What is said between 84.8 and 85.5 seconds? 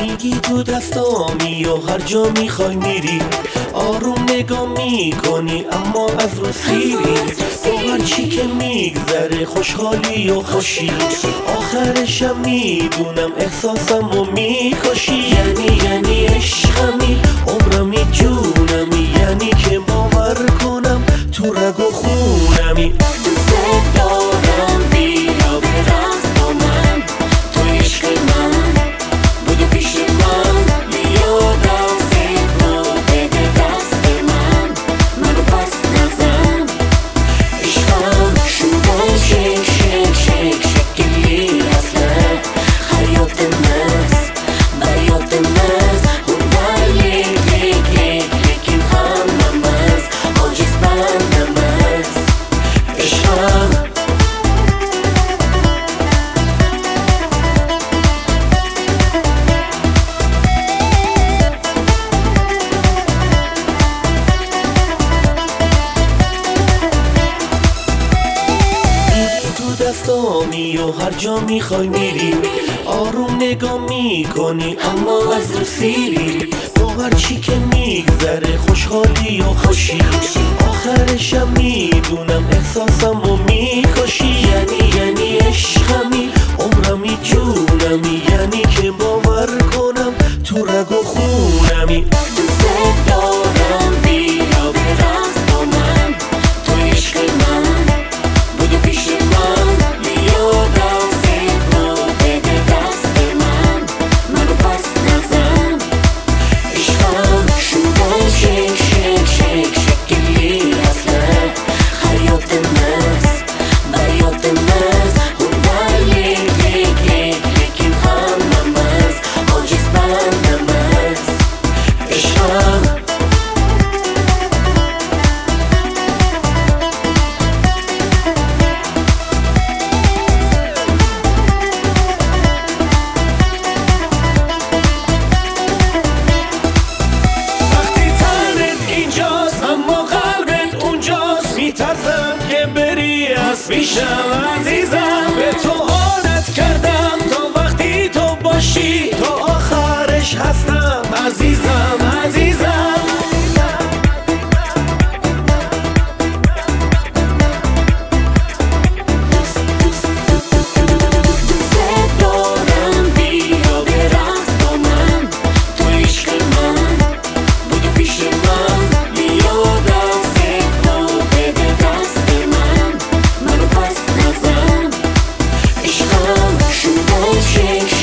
یعنی